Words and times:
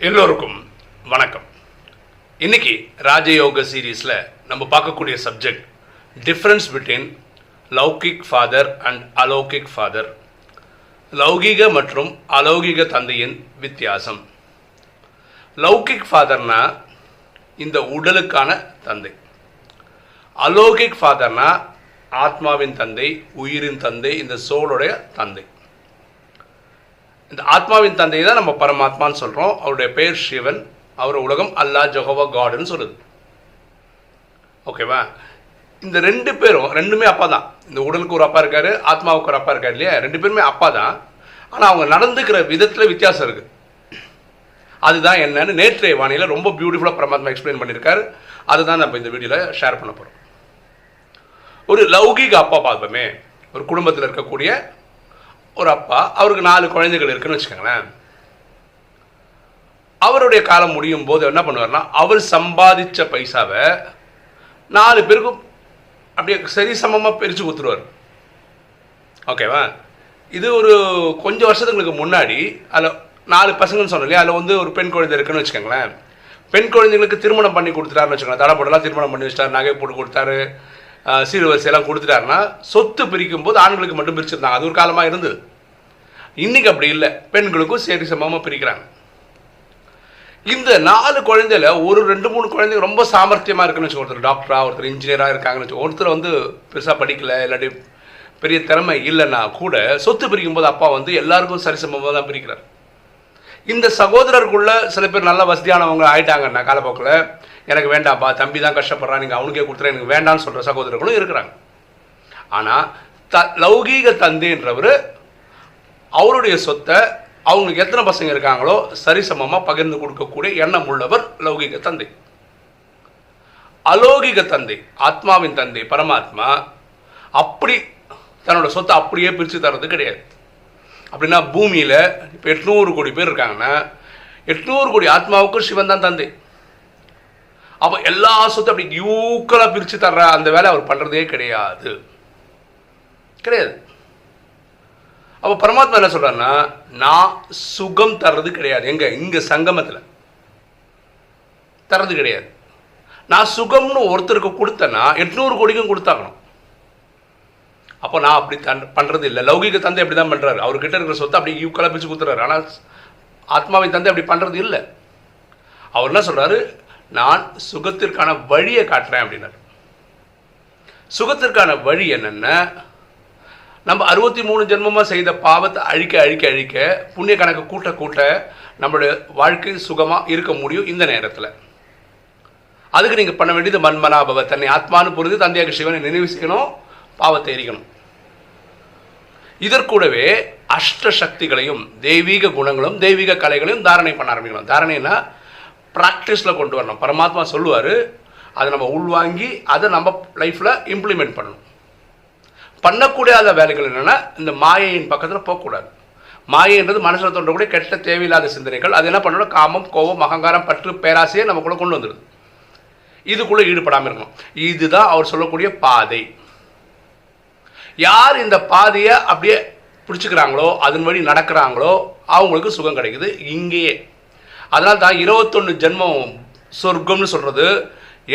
எல்லோருக்கும் 0.00 0.56
வணக்கம். 1.08 1.44
இன்னைக்கு 2.38 2.72
ராஜயோக 2.98 3.62
சீரீஸில் 3.70 4.26
நம்ம 4.46 4.66
பார்க்கக்கூடிய 4.70 5.16
subject 5.24 5.62
difference 6.16 6.66
between 6.74 7.06
laukik 7.70 8.20
father 8.28 8.78
and 8.78 9.18
alaukik 9.18 9.70
father 9.74 10.16
லௌகிக 11.12 11.70
மற்றும் 11.72 12.18
அலௌகிக 12.28 12.86
தந்தையின் 12.86 13.46
வித்தியாசம். 13.60 14.20
லௌகிக் 15.56 16.06
ஃபாதர்னா 16.10 16.60
இந்த 17.56 17.80
உடலுக்கான 17.80 18.50
தந்தை. 18.82 19.12
அலௌகிக் 20.36 21.00
ஃபாதர்னா 21.00 21.50
ஆத்மாவின் 22.10 22.76
தந்தை 22.82 23.24
உயிரின் 23.34 23.78
தந்தை 23.78 24.18
இந்த 24.18 24.38
சோளுடைய 24.48 25.12
தந்தை. 25.12 25.46
இந்த 27.32 27.42
ஆத்மாவின் 27.54 27.98
தந்தை 28.00 28.20
தான் 28.26 28.38
நம்ம 28.40 28.52
பரமாத்மான்னு 28.62 29.20
சொல்கிறோம் 29.22 29.54
அவருடைய 29.62 29.88
பெயர் 29.98 30.22
சிவன். 30.26 30.60
அவர் 31.02 31.16
உலகம் 31.26 31.50
அல்லாஹ் 31.62 31.90
ஜொஹவா 31.94 32.24
காடுன்னு 32.36 32.70
சொல்லுது. 32.72 32.94
ஓகேவா? 34.70 35.00
இந்த 35.82 35.96
ரெண்டு 36.08 36.30
பேரும் 36.42 36.68
ரெண்டுமே 36.78 37.06
அப்பா 37.10 37.26
தான். 37.34 37.44
இந்த 37.70 37.80
உடலுக்கு 37.88 38.16
ஒரு 38.18 38.24
அப்பா 38.26 38.40
இருக்காரு 38.42 38.70
ஆத்மாவுக்கு 38.92 39.30
ஒரு 39.32 39.38
அப்பா 39.40 39.52
இருக்காரு 39.54 39.76
இல்லையா? 39.76 39.94
ரெண்டு 40.04 40.20
பேருமே 40.22 40.42
அப்பா 40.52 40.68
தான். 40.78 40.94
ஆனால் 41.52 41.68
அவங்க 41.70 41.86
நடந்துக்கிற 41.94 42.38
விதத்தில் 42.52 42.90
வித்தியாசம் 42.92 43.26
இருக்குது 43.26 43.52
அதுதான் 44.86 45.20
என்னன்னு 45.24 45.52
நேற்றைய 45.60 45.94
வானியில் 46.00 46.32
ரொம்ப 46.34 46.48
பியூட்டிஃபுல்லாக 46.58 46.98
பரமாத்மா 46.98 47.30
எக்ஸ்பிளைன் 47.32 47.60
பண்ணியிருக்காரு. 47.60 48.02
அதுதான் 48.52 48.82
நம்ம 48.82 48.98
இந்த 49.00 49.10
வீடியோவில் 49.14 49.52
ஷேர் 49.60 49.78
பண்ண 49.80 49.92
போகிறோம் 49.92 50.16
ஒரு 51.68 51.82
லௌகிக 51.94 52.34
அப்பா 52.44 52.58
பார்ப்போமே 52.66 53.04
ஒரு 53.54 53.62
குடும்பத்தில் 53.70 54.06
இருக்கக்கூடிய 54.06 54.50
ஒரு 55.60 55.70
அப்பா 55.76 56.00
அவருக்கு 56.20 56.48
நாலு 56.50 56.66
குழந்தைகள் 56.74 57.12
இருக்குன்னு 57.12 57.36
வச்சுக்கோங்களேன். 57.36 57.86
அவருடைய 60.06 60.40
காலம் 60.50 60.74
முடியும் 60.76 61.06
போது 61.10 61.22
என்ன 61.30 61.42
பண்ணுவார்னா 61.46 61.82
அவர் 62.02 62.20
சம்பாதிச்ச 62.34 63.06
பைசாவை 63.12 63.64
நாலு 64.76 65.00
பேருக்கும் 65.08 65.40
அப்படியே 66.16 66.36
சரி 66.56 66.72
சமமாக 66.82 67.18
பிரித்து 67.20 67.42
கொடுத்துருவார். 67.44 67.84
ஓகேவா? 69.32 69.62
இது 70.36 70.46
ஒரு 70.58 70.72
கொஞ்சம் 71.24 71.48
வருஷத்துங்களுக்கு 71.50 71.94
முன்னாடி 72.02 72.38
அதில் 72.76 72.96
நாலு 73.34 73.52
பசங்கன்னு 73.60 73.92
சொன்னோம் 73.92 74.08
இல்லையா 74.08 74.22
அதில் 74.22 74.38
வந்து 74.40 74.54
ஒரு 74.62 74.70
பெண் 74.78 74.92
குழந்தை 74.94 75.16
இருக்குன்னு 75.16 75.42
வச்சுக்கோங்களேன். 75.42 75.92
பெண் 76.54 76.72
குழந்தைங்களுக்கு 76.74 77.22
திருமணம் 77.24 77.56
பண்ணி 77.56 77.70
கொடுத்துட்டாருன்னு 77.70 78.14
வச்சுக்கோங்களேன் 78.14 78.44
தடப்படலாம் 78.44 78.84
திருமணம் 78.84 79.12
பண்ணி 79.12 79.26
வச்சிட்டாரு 79.26 79.56
நகை 79.56 79.74
போட்டு 79.74 79.94
கொடுத்தாரு 79.98 80.38
சீர்வரிசையெல்லாம் 81.30 81.86
கொடுத்துட்டாருன்னா 81.88 82.38
சொத்து 82.72 83.02
பிரிக்கும் 83.12 83.46
போது 83.46 83.58
ஆண்களுக்கு 83.64 83.96
மட்டும் 83.98 84.16
பிரிச்சிருந்தாங்க. 84.18 84.58
அது 84.58 84.68
ஒரு 84.68 84.76
காலமாக 84.80 85.10
இருந்தது. 85.10 85.36
இன்னைக்கு 86.44 86.70
அப்படி 86.72 86.88
இல்லை. 86.94 87.08
பெண்களுக்கும் 87.34 87.84
சரி 87.86 88.06
சமமாக 88.12 88.40
பிரிக்கிறாங்க. 88.46 88.84
இந்த 90.54 90.72
நாலு 90.90 91.18
குழந்தையில 91.28 91.68
ஒரு 91.88 92.00
ரெண்டு 92.12 92.28
மூணு 92.32 92.46
குழந்தைங்க 92.50 92.86
ரொம்ப 92.88 93.04
சாமர்த்தியமாக 93.12 93.64
இருக்குன்னு 93.66 93.88
வச்சு 93.88 94.02
ஒருத்தர் 94.02 94.26
டாக்டரா 94.28 94.58
ஒருத்தர் 94.66 94.90
இன்ஜினியராக 94.92 95.34
இருக்காங்கன்னு 95.34 95.66
வச்சு 95.66 95.82
ஒருத்தர் 95.84 96.14
வந்து 96.14 96.30
பெருசாக 96.72 96.96
படிக்கல 97.00 97.38
இல்லாட்டி 97.46 97.68
பெரிய 98.42 98.58
திறமை 98.68 98.96
இல்லைன்னா 99.10 99.40
கூட 99.60 99.76
சொத்து 100.04 100.26
பிரிக்கும் 100.32 100.56
போது 100.58 100.68
அப்பா 100.72 100.88
வந்து 100.96 101.12
எல்லாருக்கும் 101.22 101.64
சரிசமமாக 101.66 102.12
தான் 102.16 102.28
பிரிக்கிறார். 102.30 102.62
இந்த 103.74 103.86
சகோதரருக்குள்ள 104.00 104.72
சில 104.94 105.04
பேர் 105.12 105.30
நல்ல 105.30 105.44
வசதியானவங்க 105.50 106.04
ஆயிட்டாங்கன்னா 106.12 106.62
காலப்போக்கில் 106.68 107.12
எனக்கு 107.72 107.92
வேண்டாம்ப்பா 107.94 108.28
தம்பி 108.40 108.58
தான் 108.64 108.76
கஷ்டப்படுறான் 108.78 109.22
நீங்கள் 109.24 109.38
அவனுக்கே 109.38 109.64
கொடுத்துறேன் 109.66 109.94
எனக்கு 109.94 110.12
வேண்டாம்னு 110.14 110.44
சொல்கிற 110.46 110.62
சகோதரர்களும் 110.70 111.18
இருக்கிறாங்க. 111.18 111.52
ஆனால் 112.56 112.84
த 113.32 113.38
லௌகீக 113.64 114.12
தந்தைன்றவர் 114.24 114.92
அவருடைய 116.12 116.56
சொத்தை 116.66 116.98
அவங்களுக்கு 117.50 117.82
எத்தனை 117.84 118.02
பசங்க 118.10 118.30
இருக்காங்களோ 118.34 118.76
சரிசமமாக 119.02 119.66
பகிர்ந்து 119.70 119.96
கொடுக்கக்கூடிய 120.02 120.50
எண்ணம் 120.64 120.88
உள்ளவர் 120.92 121.24
லௌகிக 121.46 121.80
தந்தை. 121.88 122.06
அலௌகிக 123.86 124.40
தந்தை 124.52 124.76
ஆத்மாவின் 125.08 125.58
தந்தை 125.58 125.82
பரமாத்மா 125.92 126.48
அப்படி 127.42 127.76
தன்னோட 128.46 128.68
சொத்தை 128.76 128.94
அப்படியே 129.00 129.30
பிரித்து 129.36 129.58
தர்றது 129.66 129.86
கிடையாது. 129.92 130.20
அப்படின்னா 131.12 131.38
பூமியில் 131.54 131.98
இப்போ 132.34 132.48
எட்நூறு 132.54 132.90
கோடி 132.96 133.10
பேர் 133.18 133.30
இருக்காங்கன்னா 133.30 133.72
எட்நூறு 134.52 134.88
கோடி 134.94 135.06
ஆத்மாவுக்கும் 135.16 135.66
சிவன் 135.68 135.92
தான் 135.92 136.04
தந்தை. 136.06 136.26
அப்போ 137.84 137.96
எல்லா 138.10 138.32
சொத்தை 138.54 138.70
அப்படி 138.72 139.00
யூக்கலாக 139.00 139.72
பிரித்து 139.72 139.96
தர்ற 140.04 140.22
அந்த 140.36 140.48
வேலை 140.54 140.68
அவர் 140.70 140.88
பண்ணுறதே 140.90 141.24
கிடையாது. 141.32 141.90
கிடையாது. 143.46 143.74
அப்போ 145.42 145.54
பரமாத்மா 145.62 145.98
என்ன 146.00 146.10
சொல்றாருன்னா 146.12 146.52
நான் 147.02 147.32
சுகம் 147.50 148.16
தர்றது 148.22 148.50
கிடையாது. 148.58 148.84
எங்க? 148.92 149.06
இங்கே 149.20 149.40
சங்கமத்தில். 149.52 150.00
தர்றது 151.90 152.14
கிடையாது. 152.20 152.48
நான் 153.32 153.52
சுகம்னு 153.56 154.00
ஒருத்தருக்கு 154.12 154.50
கொடுத்தேன்னா 154.58 155.04
எட்நூறு 155.22 155.54
கோடிக்கும் 155.60 155.90
கொடுத்தாகணும். 155.90 156.36
அப்போ 158.04 158.16
நான் 158.24 158.38
அப்படி 158.40 158.56
தன் 158.66 158.82
பண்ணுறது 158.96 159.24
இல்லை. 159.30 159.42
லௌகிக 159.48 159.78
தந்தை 159.84 160.02
அப்படி 160.02 160.18
தான் 160.18 160.32
பண்ணுறாரு 160.32 160.60
அவர்கிட்ட 160.64 160.96
இருக்கிற 160.98 161.16
சொத்தை 161.20 161.38
அப்படி 161.38 161.54
யூக்கலாக 161.64 161.90
பிரித்து 161.92 162.10
கொடுத்துறாரு. 162.10 162.42
ஆனால் 162.46 162.64
ஆத்மாவின் 163.56 163.94
தந்தை 163.94 164.10
அப்படி 164.12 164.26
பண்ணுறது 164.32 164.58
இல்லை. 164.64 164.80
அவர் 165.96 166.10
என்ன 166.12 166.22
சொல்றாரு? 166.28 166.58
நான் 167.08 167.52
சுகத்திற்கான 167.72 168.46
வழியை 168.46 168.84
காட்டுறேன் 168.84 169.24
அப்படின்னாரு. 169.24 169.56
சுகத்திற்கான 171.18 171.82
வழி 171.82 172.08
என்னென்ன? 172.08 172.72
நம்ம 173.84 174.04
அறுபத்தி 174.04 174.42
மூணு 174.42 174.62
ஜென்மமாக 174.64 175.02
செய்த 175.02 175.34
பாவத்தை 175.34 175.82
அழிக்க 175.82 176.20
அழிக்க 176.20 176.48
அழிக்க 176.48 176.76
புண்ணிய 177.14 177.36
கணக்கு 177.36 177.66
கூட்ட 177.66 177.92
கூட்ட 177.92 178.50
நம்மளுடைய 178.80 179.32
வாழ்க்கை 179.40 179.78
சுகமாக 179.78 180.30
இருக்க 180.30 180.52
முடியும் 180.52 180.86
இந்த 180.86 181.06
நேரத்தில். 181.06 181.50
அதுக்கு 182.90 183.16
நீங்கள் 183.16 183.38
பண்ண 183.38 183.52
வேண்டியது 183.52 183.80
மன்மனாபவ 183.86 184.46
தன்னை 184.46 184.68
ஆத்மானு 184.68 185.14
புரிந்து 185.14 185.38
தந்தையாக 185.38 185.70
சிவனை 185.70 186.00
நினைவு 186.00 186.28
செய்யணும் 186.34 186.68
பாவத்தை 187.16 187.54
எரிக்கணும். 187.56 187.86
இதற்கூடவே 189.60 190.26
அஷ்ட 190.76 191.10
சக்திகளையும் 191.20 191.82
தெய்வீக 192.00 192.48
குணங்களும் 192.48 192.98
தெய்வீக 192.98 193.34
கலைகளையும் 193.34 193.82
தாரணை 193.82 194.12
பண்ண 194.14 194.34
ஆரம்பிக்கணும். 194.34 194.70
தாரணைனா 194.72 195.14
ப்ராக்டிஸில் 195.96 196.58
கொண்டு 196.60 196.74
வரணும். 196.78 197.02
பரமாத்மா 197.04 197.42
சொல்லுவார் 197.54 197.94
அதை 198.58 198.68
நம்ம 198.74 198.86
உள்வாங்கி 198.98 199.48
அதை 199.74 199.86
நம்ம 199.96 200.08
லைஃப்பில் 200.42 200.72
இம்ப்ளிமெண்ட் 200.94 201.36
பண்ணணும். 201.38 201.62
பண்ணக்கூடாத 202.84 203.52
வேலைகள் 203.58 203.88
என்னென்னா 203.90 204.16
இந்த 204.40 204.52
மாயையின் 204.62 205.10
பக்கத்தில் 205.12 205.46
போகக்கூடாது. 205.48 205.88
மாயைன்றது 206.54 206.98
மனசில் 207.06 207.34
தோன்றக்கூடிய 207.36 207.68
கெட்ட 207.74 207.96
தேவையில்லாத 208.08 208.48
சிந்தனைகள் 208.56 208.96
அது 208.96 209.08
என்ன 209.10 209.20
பண்ணணும்? 209.24 209.52
காமம் 209.56 209.86
கோபம் 209.94 210.24
அகங்காரம் 210.26 210.66
பற்று 210.68 210.92
பேராசையை 211.04 211.44
நமக்குள்ளே 211.50 211.78
கொண்டு 211.78 211.96
வந்துடுது. 211.96 212.20
இதுக்குள்ளே 213.32 213.62
ஈடுபடாமல் 213.70 214.08
இருக்கணும். 214.10 214.34
இதுதான் 214.68 215.08
அவர் 215.14 215.30
சொல்லக்கூடிய 215.30 215.68
பாதை. 215.84 216.20
யார் 218.08 218.36
இந்த 218.44 218.56
பாதையை 218.72 219.14
அப்படியே 219.32 219.56
பிடிச்சிக்கிறாங்களோ 220.08 220.68
அதன் 220.86 221.06
வழி 221.08 221.20
நடக்கிறாங்களோ 221.30 221.92
அவங்களுக்கு 222.36 222.76
சுகம் 222.76 222.98
கிடைக்குது. 222.98 223.28
இங்கேயே. 223.56 223.94
அதனால 224.70 224.96
தான் 225.04 225.20
இருபத்தொன்று 225.24 225.72
ஜென்மம் 225.84 226.20
சொர்க்கம்னு 226.82 227.28
சொல்கிறது 227.34 227.66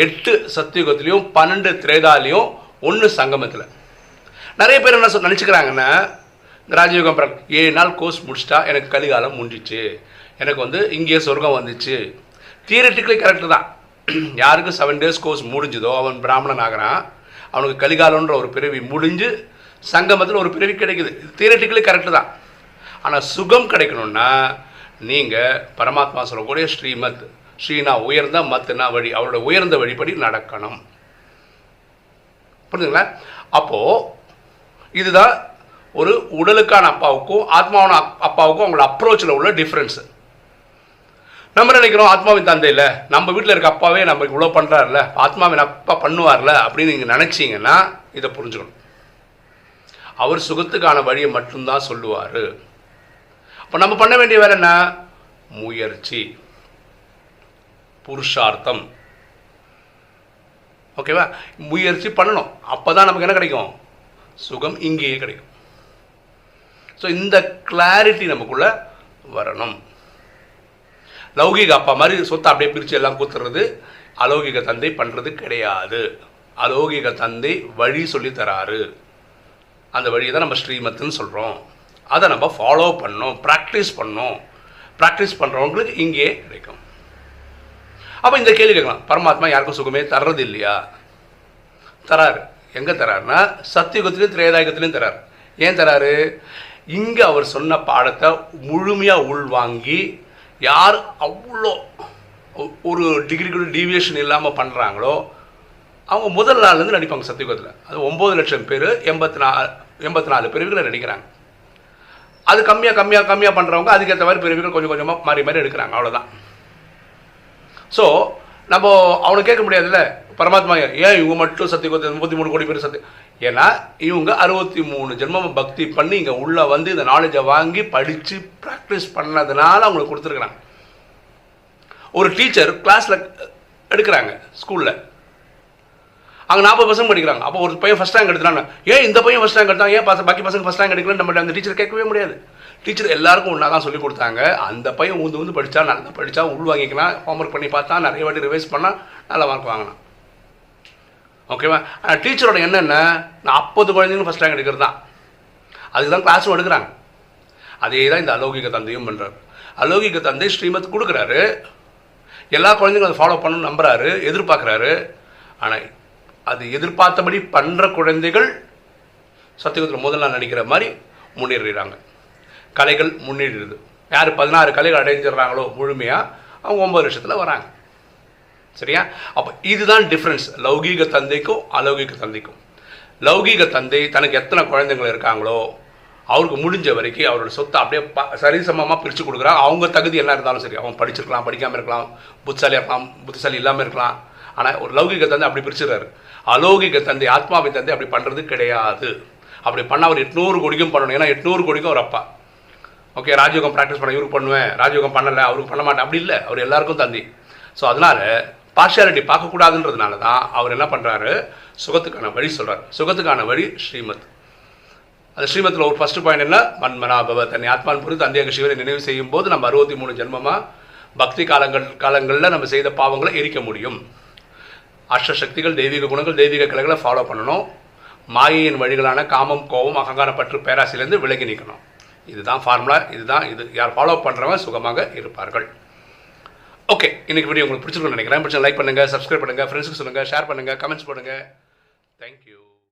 எட்டு 0.04 0.32
சத்தியுகத்துலேயும் 0.54 1.26
பன்னெண்டு 1.36 1.70
திரேதாலையும் 1.84 2.48
ஒன்று 2.88 3.08
சங்கமத்தில். 3.18 3.66
நிறைய 4.60 4.76
பேர் 4.80 4.96
என்ன 4.98 5.08
சொல் 5.08 5.28
நினச்சிக்கிறாங்கன்னா 5.28 5.88
இந்த 6.68 6.74
ராஜயோகம் 6.80 7.20
ஏழு 7.60 7.72
நாள் 7.72 7.94
கோர்ஸ் 7.94 8.20
முடிச்சிட்டா 8.26 8.58
எனக்கு 8.70 8.88
கலிகாலம் 8.94 9.36
முடிஞ்சிச்சு. 9.38 9.82
எனக்கு 10.38 10.60
வந்து 10.64 10.80
இங்கேயே 10.96 11.20
சொர்க்கம் 11.26 11.56
வந்துச்சு. 11.58 11.96
தியரட்டிக்கலி 12.68 13.16
கரெக்டு 13.22 13.48
தான். 13.54 13.66
யாருக்கு 14.42 14.72
செவன் 14.78 15.00
டேஸ் 15.02 15.20
கோர்ஸ் 15.20 15.42
முடிஞ்சுதோ 15.54 15.90
அவன் 15.96 16.16
பிராமணன் 16.20 16.62
ஆகிறான் 16.66 17.00
அவனுக்கு 17.50 17.76
கலிகாலன்ற 17.82 18.32
ஒரு 18.40 18.48
பிறவி 18.48 18.80
முடிஞ்சு 18.92 19.28
சங்கமத்தில் 19.84 20.40
ஒரு 20.42 20.50
பிறவி 20.50 20.72
கிடைக்குது. 20.72 21.10
தியரட்டிக்கலி 21.38 21.82
கரெக்டு 21.88 22.10
தான். 22.10 22.28
ஆனால் 23.02 23.24
சுகம் 23.34 23.70
கிடைக்கணும்னா 23.70 24.28
நீங்கள் 25.02 25.68
பரமாத்மா 25.78 26.22
சொல்லக்கூடிய 26.22 26.66
ஸ்ரீமத் 26.66 27.30
ஸ்ரீனா 27.56 28.00
உயர்ந்த 28.00 28.40
மத்துனா 28.40 28.92
வழி 28.92 29.12
அவரோட 29.12 29.34
உயர்ந்த 29.34 29.76
வழிப்படி 29.76 30.14
நடக்கணும். 30.16 30.82
புரிஞ்சுங்களா? 32.72 33.16
அப்போது 33.50 34.04
இதுதான் 34.92 35.46
ஒரு 35.92 36.28
உடலுக்கான 36.30 36.80
அப்பாவுக்கும் 36.80 37.48
ஆத்மாவான 37.48 37.92
அப்- 37.92 38.16
அப்பாவுக்கும் 38.18 38.66
அவங்களோட 38.66 38.82
அப்ரோச்சில் 38.82 39.28
உள்ள 39.28 39.50
டிஃப்ரென்ஸு 39.50 40.10
நம்ம 41.54 41.72
நினைக்கிறோம்? 41.72 42.06
ஆத்மாவின் 42.06 42.44
தந்தை 42.44 42.68
இல்லை 42.68 42.88
நம்ம 43.08 43.32
வீட்டில் 43.32 43.50
இருக்க 43.50 43.68
அப்பாவே 43.68 44.04
நம்ம 44.04 44.24
இவ்வளோ 44.24 44.48
பண்ணுறாருல 44.48 45.14
ஆத்மாவின் 45.14 45.58
அப்பா 45.58 46.02
பண்ணுவார்ல 46.02 46.70
அப்படின்னு 46.70 46.96
நீங்கள் 46.96 47.16
நினச்சிங்கன்னா 47.16 47.98
இதை 48.12 48.30
புரிஞ்சுக்கணும். 48.30 48.72
அவர் 50.16 50.42
சுகத்துக்கான 50.48 51.04
வழியை 51.04 51.30
மட்டும்தான் 51.30 51.80
சொல்லுவார். 51.80 52.70
இப்போ 53.72 53.80
நம்ம 53.82 53.96
பண்ண 54.00 54.14
வேண்டிய 54.20 54.38
வேலை 54.40 54.54
என்ன? 54.56 54.70
முயற்சி. 55.60 56.18
புருஷார்த்தம். 58.06 58.82
ஓகேவா 61.00 61.24
முயற்சி 61.70 62.08
பண்ணணும். 62.18 62.50
அப்போ 62.74 62.90
தான் 62.96 63.08
நமக்கு 63.08 63.26
என்ன 63.26 63.36
கிடைக்கும்? 63.38 63.70
சுகம் 64.46 64.76
இங்கேயே 64.88 65.16
கிடைக்கும். 65.22 65.48
ஸோ 67.00 67.06
இந்த 67.16 67.34
கிளாரிட்டி 67.70 68.28
நமக்குள்ள 68.32 68.68
வரணும். 69.38 69.74
லௌகிக 71.40 71.74
அப்பா 71.80 71.96
மாதிரி 72.02 72.30
சொத்தை 72.34 72.52
அப்படியே 72.52 72.72
பிரித்து 72.76 73.00
எல்லாம் 73.00 73.18
கூத்துறது 73.20 73.64
அலௌகிக 74.26 74.66
தந்தை 74.70 74.92
பண்ணுறது 75.02 75.32
கிடையாது. 75.42 76.02
அலௌகிக 76.66 77.14
தந்தை 77.24 77.54
வழி 77.82 78.04
சொல்லி 78.14 78.32
தராரு. 78.40 78.82
அந்த 79.98 80.08
வழியை 80.16 80.32
தான் 80.32 80.46
நம்ம 80.48 80.62
ஸ்ரீமத்துன்னு 80.64 81.20
சொல்கிறோம் 81.22 81.56
அதை 82.14 82.26
நம்ம 82.32 82.46
ஃபாலோ 82.56 82.86
பண்ணோம் 83.02 83.36
ப்ராக்டிஸ் 83.46 83.92
பண்ணோம் 83.98 84.36
ப்ராக்டிஸ் 85.00 85.38
பண்ணுறவங்களுக்கு 85.40 85.94
இங்கே 86.04 86.28
கிடைக்கும். 86.42 86.80
அப்போ 88.24 88.36
இந்த 88.42 88.52
கேள்வி 88.58 88.74
கேட்கலாம். 88.74 89.04
பரமாத்மா 89.10 89.46
யாருக்கும் 89.52 89.78
சுகமே 89.78 90.02
தர்றது 90.14 90.42
இல்லையா 90.48 90.74
தராரு. 92.10 92.40
எங்கே 92.78 92.92
தராருன்னா 93.00 93.38
சத்தியுகத்திலையும் 93.74 94.34
திரேதாயுகத்திலையும் 94.34 94.96
தராரு. 94.98 95.18
ஏன் 95.58 95.78
தராரு? 95.80 96.14
இங்கே 96.98 97.22
அவர் 97.30 97.52
சொன்ன 97.54 97.78
பாடத்தை 97.88 98.28
முழுமையாக 98.70 99.26
உள்வாங்கி 99.32 100.00
யார் 100.60 100.98
அவ்வளோ 101.26 101.72
ஒரு 102.90 103.04
டிகிரிக்குள்ள 103.28 103.68
டிவியேஷன் 103.76 103.76
டீவியேஷன் 103.76 104.22
இல்லாமல் 104.22 104.58
பண்ணுறாங்களோ 104.60 105.14
அவங்க 106.08 106.28
முதல் 106.38 106.62
நாள்லேருந்து 106.64 106.96
நடிப்பாங்க 106.96 107.26
சத்தியுகத்தில். 107.28 107.76
அது 107.88 107.98
ஒம்பது 108.08 108.34
லட்சம் 108.38 108.66
பேர் 108.70 108.88
எண்பத்தி 109.12 109.38
நாலு 109.42 109.68
எண்பத்தி 110.08 110.30
நாலு 110.32 110.46
பிரிவுகளை 110.54 110.82
நடிக்கிறாங்க. 110.88 111.24
அது 112.52 112.62
கம்மியாக 112.70 112.98
கம்மியாக 113.00 113.28
கம்மியாக 113.30 113.56
பண்ணுறவங்க 113.58 113.90
அதுக்கேற்ற 113.96 114.24
மாதிரி 114.28 114.44
பிரிவுகள் 114.44 114.74
கொஞ்சம் 114.76 114.92
கொஞ்சமாக 114.92 115.26
மாறி 115.28 115.42
மாறி 115.48 115.62
எடுக்கிறாங்க. 115.62 115.94
அவ்வளோதான் 115.98 116.26
ஸோ 117.96 118.04
நம்ம 118.72 118.88
அவனை 119.26 119.40
கேட்க 119.46 119.62
முடியாதுல்ல? 119.64 120.00
பரமாத்மா 120.40 120.74
ஏன் 121.06 121.16
இவங்க 121.20 121.34
மட்டும் 121.40 121.70
சத்தியகோத்தி 121.72 122.12
முப்பத்தி 122.14 122.36
மூணு 122.38 122.50
கோடி 122.52 122.64
பேர் 122.68 122.84
சத்தி 122.84 123.00
ஏன்னா 123.48 123.64
இவங்க 124.08 124.30
அறுபத்தி 124.44 124.82
மூணு 124.92 125.12
ஜென்மம் 125.20 125.48
பக்தி 125.58 125.84
பண்ணி 125.96 126.14
இங்கே 126.20 126.34
உள்ளே 126.44 126.64
வந்து 126.72 126.88
இந்த 126.94 127.04
நாலேஜை 127.10 127.42
வாங்கி 127.52 127.82
படித்து 127.94 128.36
ப்ராக்டிஸ் 128.64 129.08
பண்ணதுனால 129.16 129.80
அவங்களுக்கு 129.86 130.12
கொடுத்துருக்குறாங்க. 130.12 130.58
ஒரு 132.18 132.28
டீச்சர் 132.38 132.72
கிளாஸில் 132.84 133.18
எடுக்கிறாங்க 133.90 134.32
ஸ்கூலில் 134.60 134.94
அங்கே 136.52 136.62
நாற்பது 136.66 136.88
பசங்க 136.92 137.08
படிக்கிறாங்க. 137.10 137.42
அப்போ 137.48 137.58
ஒரு 137.66 137.74
பையன் 137.82 137.98
ஃபஸ்ட் 138.00 138.16
ரேங்க் 138.16 138.32
எடுத்துறாங்க 138.32 138.62
ஏன் 138.92 139.04
இந்த 139.08 139.18
பையன் 139.26 139.42
ஃபஸ்ட் 139.42 139.58
ரேங்க் 139.58 139.72
எடுத்தான். 139.72 139.92
ஏன் 139.96 140.06
பசங்க 140.08 140.26
பாக்கி 140.28 140.42
பசங்க 140.48 140.64
ஃபஸ்ட் 140.66 140.80
ரேங்க் 140.82 140.94
எடுக்கலன்னு 140.94 141.22
நம்ம 141.22 141.40
அந்த 141.44 141.54
டீச்சர் 141.56 141.78
கேட்கவே 141.80 142.06
முடியாது. 142.10 142.34
டீச்சர் 142.86 143.14
எல்லாருக்கும் 143.16 143.52
ஒன்றா 143.54 143.68
தான் 143.74 143.84
சொல்லி 143.86 144.00
கொடுத்தாங்க. 144.04 144.40
அந்த 144.68 144.88
பையன் 145.00 145.20
ஊந்து 145.24 145.38
ஊந்து 145.40 145.56
படித்தா 145.58 145.82
நல்லா 145.90 146.12
படித்தா 146.18 146.44
உள் 146.54 146.70
வாங்கிக்கலாம். 146.70 147.12
ஹோம்ஒர்க் 147.26 147.54
பண்ணி 147.54 147.68
பார்த்தா 147.76 148.00
நிறைய 148.06 148.24
வாட்டி 148.26 148.46
ரிவைஸ் 148.46 148.66
பண்ணால் 148.74 148.96
நல்ல 149.30 149.46
மார்க் 149.50 149.70
வாங்கினான். 149.72 149.98
ஓகேவா 151.54 151.78
ஆனால் 152.02 152.20
டீச்சரோட 152.24 152.58
என்னென்ன 152.66 152.96
நான் 152.96 153.22
நாற்பது 153.50 153.90
குழந்தைங்களும் 153.96 154.28
ஃபஸ்ட் 154.28 154.44
ரேங்க் 154.44 154.56
எடுக்கிறது 154.56 154.84
தான். 154.86 154.98
அதுக்கு 155.94 156.12
தான் 156.14 156.26
கிளாஸும் 156.26 156.54
எடுக்கிறாங்க. 156.56 156.88
அதே 157.86 158.04
தான் 158.12 158.22
இந்த 158.24 158.32
அலௌகிக 158.38 158.68
தந்தையும் 158.76 159.08
பண்ணுறாரு 159.08 159.36
அலௌகிக 159.84 160.20
தந்தை 160.28 160.48
ஸ்ரீமத் 160.56 160.92
கொடுக்குறாரு. 160.94 161.40
எல்லா 162.56 162.70
குழந்தைங்களும் 162.80 163.10
அதை 163.10 163.18
ஃபாலோ 163.20 163.36
பண்ணணும்னு 163.42 163.68
நம்புறாரு 163.70 164.08
எதிர்பார்க்குறாரு. 164.30 164.92
ஆனால் 165.64 165.84
அது 166.50 166.62
எதிர்பார்த்தபடி 166.76 167.38
பண்ணுற 167.56 167.82
குழந்தைகள் 167.98 168.48
சத்தியகுத்தில் 169.62 170.04
முதல் 170.06 170.22
நாள் 170.22 170.34
நடிக்கிற 170.36 170.62
மாதிரி 170.72 170.86
முன்னேறிடுறாங்க. 171.40 171.94
கலைகள் 172.78 173.10
முன்னேறிடுது. 173.26 173.76
யார் 174.14 174.30
பதினாறு 174.40 174.70
கலைகள் 174.78 175.02
அடைஞ்சிடுறாங்களோ 175.02 175.64
முழுமையாக 175.78 176.30
அவங்க 176.64 176.80
ஒம்பது 176.86 177.06
வருஷத்தில் 177.06 177.40
வராங்க. 177.42 177.66
சரியா? 178.80 179.00
அப்போ 179.38 179.50
இதுதான் 179.72 180.04
டிஃப்ரென்ஸ் 180.12 180.46
லௌகீக 180.66 181.06
தந்தைக்கும் 181.14 181.62
அலௌகிக 181.78 182.12
தந்தைக்கும். 182.24 182.58
லௌகீக 183.26 183.62
தந்தை 183.76 184.00
தனக்கு 184.16 184.38
எத்தனை 184.42 184.62
குழந்தைங்கள் 184.72 185.12
இருக்காங்களோ 185.12 185.58
அவருக்கு 186.32 186.56
முடிஞ்ச 186.64 186.88
வரைக்கும் 186.96 187.28
அவரோட 187.30 187.50
சொத்தை 187.56 187.78
அப்படியே 187.82 188.02
ப 188.16 188.20
சரிசமமாக 188.42 188.98
பிரித்து 189.02 189.22
கொடுக்குறாங்க 189.24 189.62
அவங்க 189.66 189.86
தகுதி 189.96 190.16
என்ன 190.22 190.34
இருந்தாலும் 190.36 190.64
சரி. 190.64 190.78
அவன் 190.82 190.98
படிச்சிருக்கலாம் 191.00 191.46
படிக்காமல் 191.48 191.78
இருக்கலாம் 191.78 192.06
புத்திசாலியாக 192.46 192.80
இருக்கலாம் 192.80 193.06
புத்திசாலி 193.26 193.58
இல்லாமல் 193.62 193.84
இருக்கலாம். 193.84 194.16
ஆனால் 194.58 194.78
ஒரு 194.84 194.92
லௌகிக 194.98 195.26
தந்தை 195.32 195.46
அப்படி 195.48 195.64
பிரிச்சுறாரு 195.66 196.06
அலௌகிக 196.46 197.02
தந்தை 197.08 197.26
ஆத்மாவின் 197.36 197.76
தந்தை 197.76 197.92
அப்படி 197.94 198.08
பண்ணுறது 198.14 198.40
கிடையாது. 198.52 199.10
அப்படி 199.66 199.82
பண்ண 199.90 200.02
அவர் 200.08 200.22
எட்நூறு 200.24 200.56
கோடிக்கும் 200.62 200.94
பண்ணணும். 200.94 201.16
ஏன்னா 201.16 201.28
எட்நூறு 201.34 201.62
கோடிக்கும் 201.68 201.92
ஒரு 201.94 202.02
அப்பா. 202.04 202.20
ஓகே 203.18 203.36
ராஜயோகம் 203.42 203.74
ப்ராக்டிஸ் 203.76 204.00
பண்ண 204.00 204.16
இவருக்கு 204.16 204.36
பண்ணுவேன். 204.36 204.70
ராஜயோகம் 204.82 205.16
பண்ணலை 205.16 205.44
அவருக்கு 205.48 205.70
பண்ண 205.72 205.82
மாட்டேன். 205.86 206.04
அப்படி 206.04 206.20
இல்லை. 206.24 206.38
அவர் 206.48 206.64
எல்லாருக்கும் 206.66 207.00
தந்தி. 207.02 207.22
ஸோ 207.78 207.84
அதனால் 207.92 208.22
பார்ஷியாலிட்டி 208.78 209.22
பார்க்கக்கூடாதுன்றதுனால 209.30 210.18
தான் 210.26 210.42
அவர் 210.58 210.74
என்ன 210.76 210.86
பண்ணுறாரு 210.92 211.32
சுகத்துக்கான 211.84 212.30
வழி 212.36 212.48
சொல்கிறார் 212.58 212.82
சுகத்துக்கான 212.98 213.44
வழி 213.50 213.64
ஸ்ரீமத். 213.86 214.24
அந்த 215.36 215.46
ஸ்ரீமத்தில் 215.50 215.86
ஒரு 215.88 215.96
ஃபர்ஸ்ட் 215.98 216.22
பாயிண்ட் 216.24 216.44
என்ன? 216.46 216.58
மன்மனாபவ 216.82 217.44
தன்னை 217.52 217.68
ஆத்மான் 217.74 218.02
புரிந்து 218.04 218.24
தந்தையாக 218.24 218.52
சிவனை 218.56 218.74
நினைவு 218.80 219.00
செய்யும் 219.08 219.30
போது 219.34 219.46
நம்ம 219.52 219.66
அறுபத்தி 219.70 219.94
மூணு 220.00 220.12
ஜென்மமாக 220.18 220.64
பக்தி 221.20 221.42
காலங்கள் 221.52 221.86
காலங்களில் 222.02 222.52
நம்ம 222.54 222.68
செய்த 222.74 222.90
பாவங்களை 223.00 223.32
எரிக்க 223.40 223.60
முடியும். 223.68 223.98
அஷ்ட 225.14 225.34
சக்திகள் 225.42 225.78
தெய்வீக 225.80 226.08
குணங்கள் 226.12 226.38
தெய்வீக 226.40 226.66
கலைகளை 226.72 226.96
ஃபாலோ 227.02 227.22
பண்ணணும். 227.30 227.64
மாயையின் 228.36 228.80
வழிகளான 228.82 229.20
காமம் 229.34 229.64
கோபம் 229.72 230.00
அகங்காரப்பற்று 230.02 230.58
பேராசிலேருந்து 230.66 231.22
விலகி 231.24 231.46
நிற்கணும். 231.50 231.80
இதுதான் 232.32 232.62
ஃபார்முலா 232.64 232.98
இதுதான் 233.14 233.44
இது. 233.52 233.64
யார் 233.78 233.94
ஃபாலோ 233.96 234.16
பண்ணுறவங்க 234.26 234.58
சுகமாக 234.66 235.08
இருப்பார்கள். 235.20 235.66
ஓகே 236.94 237.08
இன்றைக்கி 237.30 237.48
வீடியோ 237.50 237.64
உங்களுக்கு 237.66 237.84
பிடிச்சிருக்கும்னு 237.84 238.18
நினைக்கிறேன். 238.18 238.44
பிடிச்ச 238.44 238.60
லைக் 238.64 238.80
பண்ணுங்கள் 238.80 239.12
சப்ஸ்கிரைப் 239.14 239.44
பண்ணுங்கள் 239.44 239.70
ஃப்ரெண்ட்ஸுக்கு 239.70 240.02
சொல்லுங்கள் 240.02 240.30
ஷேர் 240.32 240.50
பண்ணுங்கள் 240.50 240.80
கமெண்ட்ஸ் 240.84 241.08
பண்ணுங்கள் 241.10 241.42
தேங்க்யூ 242.22 242.61